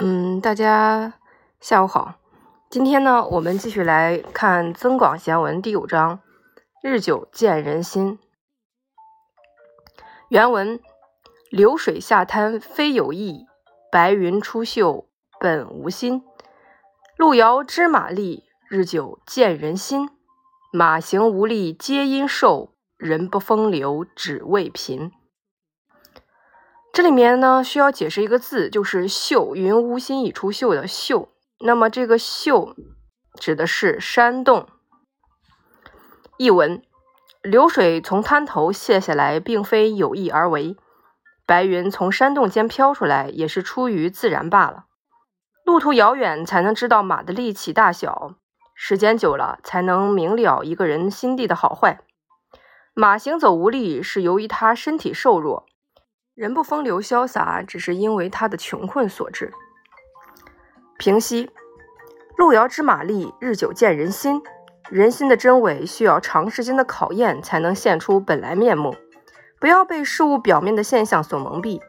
[0.00, 1.14] 嗯大家
[1.60, 2.14] 下午好。
[2.70, 6.20] 今天呢，我们继续来看《增广贤文》第五章
[6.80, 8.20] “日久见人心”。
[10.30, 10.78] 原文：
[11.50, 13.46] 流水下滩非有意，
[13.90, 15.06] 白云出岫
[15.40, 16.22] 本无心。
[17.16, 20.08] 路遥知马力，日久见人心。
[20.72, 25.10] 马行无力皆因瘦，人不风流只为贫。
[26.98, 31.28] 这里面呢，需要解释一个字，就是“秀”，云无心以出岫的“秀”。
[31.64, 32.74] 那么这个“秀”
[33.38, 34.66] 指的是山洞。
[36.38, 36.82] 译文：
[37.40, 40.74] 流水从滩头泻下来，并非有意而为；
[41.46, 44.86] 白云从山洞间飘出来，也是出于自然罢了。
[45.64, 48.34] 路途遥远，才能知道马的力气大小；
[48.74, 52.00] 时间久了，才能明了一个人心地的好坏。
[52.92, 55.67] 马行走无力，是由于他身体瘦弱。
[56.38, 59.52] 人不风流潇洒，只是因为他的穷困所致。
[60.96, 61.50] 平息：
[62.36, 64.40] 路遥知马力，日久见人心。
[64.88, 68.94] 人心的真伪需要长时间的考验才能现出本来面目。
[69.58, 71.80] 不要被事物表面的现象所蒙蔽。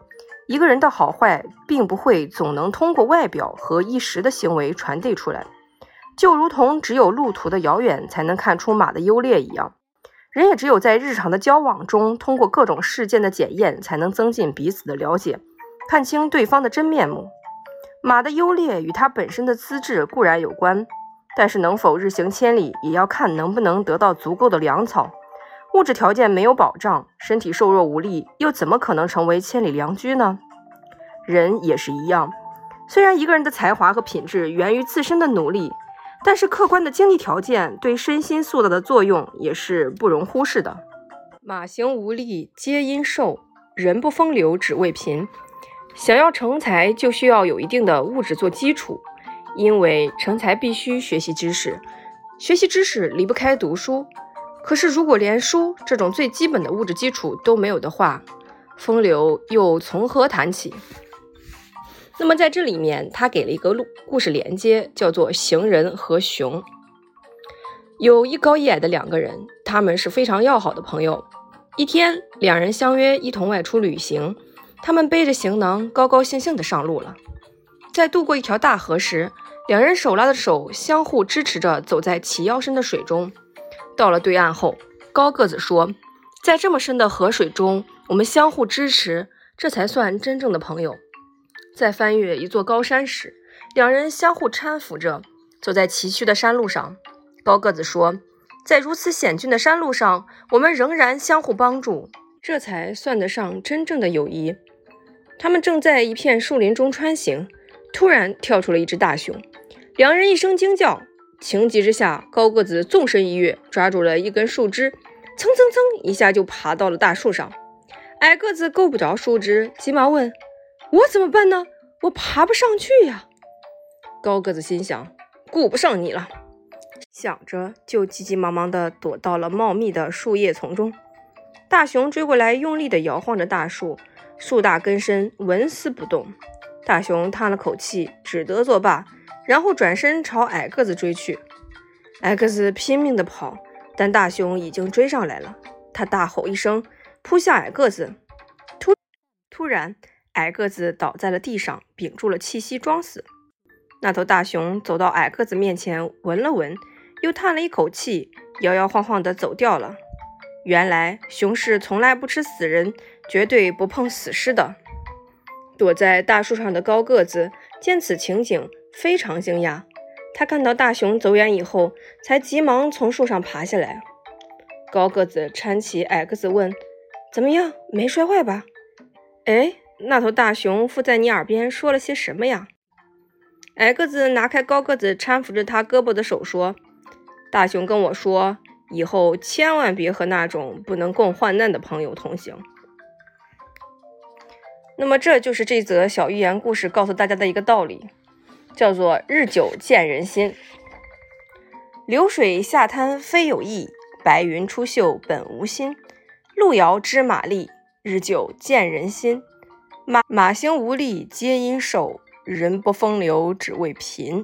[0.48, 5.46] 一个人的好坏，并不会总能通过外表和一时的行为传递出来，
[6.18, 9.76] 就如同只有路途的遥远才能看出马的优劣一样。
[10.32, 15.40] 人也只有在日常的交往中，通过各种事件的检验，才能增进彼此的了解，
[15.90, 17.30] 看清对方的真面目。
[18.04, 20.86] 马的优劣与它本身的资质固然有关，
[21.36, 25.10] 但是能否日行千里，也要看能不能得到足够的粮草。
[25.74, 30.38] 物质条件没有保障，身体瘦弱无力，又怎么可能成为千里良驹呢？
[31.26, 32.32] 人也是一样，
[32.88, 35.72] 虽然一个人的才华和品质源于自身的努力。
[36.24, 40.78] 但是客观的经济条件对身心塑造的作用也是不容忽视的。
[41.42, 43.40] 马行无力皆因瘦，
[43.76, 45.28] 人不风流只为贫。
[45.96, 49.00] 想要成才，就需要有一定的物质做基础，
[49.56, 51.80] 因为成才必须学习知识，
[52.38, 54.06] 学习知识离不开读书。
[54.64, 58.22] 可是如果连书这种最基本的物质基础都没有的话，
[58.78, 60.74] 风流又从何谈起？
[62.20, 66.62] 那么在这里面，他给了一个故故事连接，叫做行人和熊。
[67.98, 71.24] 有一高一矮的两个人，他们是非常要好的朋友。
[71.78, 74.36] 一天，两人相约一同外出旅行。
[74.82, 77.16] 他们背着行囊，高高兴兴地上路了。
[77.94, 79.32] 在渡过一条大河时，
[79.68, 83.32] 两人手拉着手，相互支持着走在齐腰深的水中。
[83.98, 84.78] 到了对岸后，
[85.12, 85.90] 高个子说
[86.44, 90.96] ：“在这么深的河水中，我们相互支持，这才算真正的朋友。”
[91.80, 93.34] 在翻越一座高山时，
[93.74, 95.22] 两人相互搀扶着
[95.62, 96.98] 走在崎岖的山路上。
[97.42, 98.20] 高个子说
[98.68, 102.10] ：“在如此险峻的山路上，我们仍然相互帮助，
[102.42, 104.58] 这才算得上真正的友谊。”
[105.40, 107.48] 他们正在一片树林中穿行，
[107.94, 109.42] 突然跳出了一只大熊。
[109.96, 111.02] 两人一声惊叫，
[111.40, 114.92] 情急之下，高个子纵身一跃，抓住了一根树枝，
[115.38, 117.50] 蹭蹭蹭一下就爬到了大树上。
[118.20, 120.30] 矮个子够不着树枝，急忙问。
[120.92, 121.66] 我怎么办呢？
[122.02, 123.26] 我爬不上去呀！
[124.24, 125.16] 高个子心想，
[125.52, 126.28] 顾不上你了，
[127.12, 130.92] 想着就急急忙忙地躲到了茂密的树叶丛中。
[131.68, 134.00] 大熊追过来，用力地摇晃着大树，
[134.40, 136.34] 树大根深，纹丝不动。
[136.86, 139.06] 大熊叹了口气，只得作罢，
[139.46, 141.38] 然后转身朝矮个子追去。
[142.22, 143.58] 矮个子拼命地跑，
[143.96, 145.56] 但大熊已经追上来了。
[145.94, 146.84] 他大吼一声，
[147.22, 148.16] 扑向矮个子。
[148.80, 148.96] 突
[149.52, 149.96] 突然。
[150.40, 153.26] 矮个子倒在了地上，屏住了气息，装死。
[154.02, 156.74] 那头大熊走到矮个子面前，闻了闻，
[157.22, 159.98] 又叹了一口气，摇摇晃晃地走掉了。
[160.64, 162.94] 原来，熊是从来不吃死人，
[163.30, 164.76] 绝对不碰死尸的。
[165.78, 167.52] 躲在大树上的高个子
[167.82, 169.82] 见此情景，非常惊讶。
[170.34, 171.92] 他看到大熊走远以后，
[172.24, 174.02] 才急忙从树上爬下来。
[174.90, 176.72] 高个子搀起矮个子，问
[177.34, 177.74] ：“怎么样？
[177.92, 178.64] 没摔坏吧？”
[179.44, 179.74] 哎。
[180.00, 182.68] 那头大熊附在你耳边说了些什么呀？
[183.76, 186.76] 矮个子拿开高个子搀扶着他胳膊的手说
[187.52, 188.58] ：“大熊跟我说，
[188.92, 192.58] 以后千万别和那种不能共患难的朋友同行。”
[194.98, 198.10] 那么，这就是这则小寓言故事告诉大家的一个道理，
[198.76, 200.54] 叫做“日久见人心”。
[202.06, 203.90] 流水下滩非有意，
[204.24, 205.96] 白云出岫本无心。
[206.56, 207.70] 路遥知马力，
[208.02, 209.42] 日久见人心。
[210.12, 214.44] 马马行无力皆因瘦，人不风流只为贫。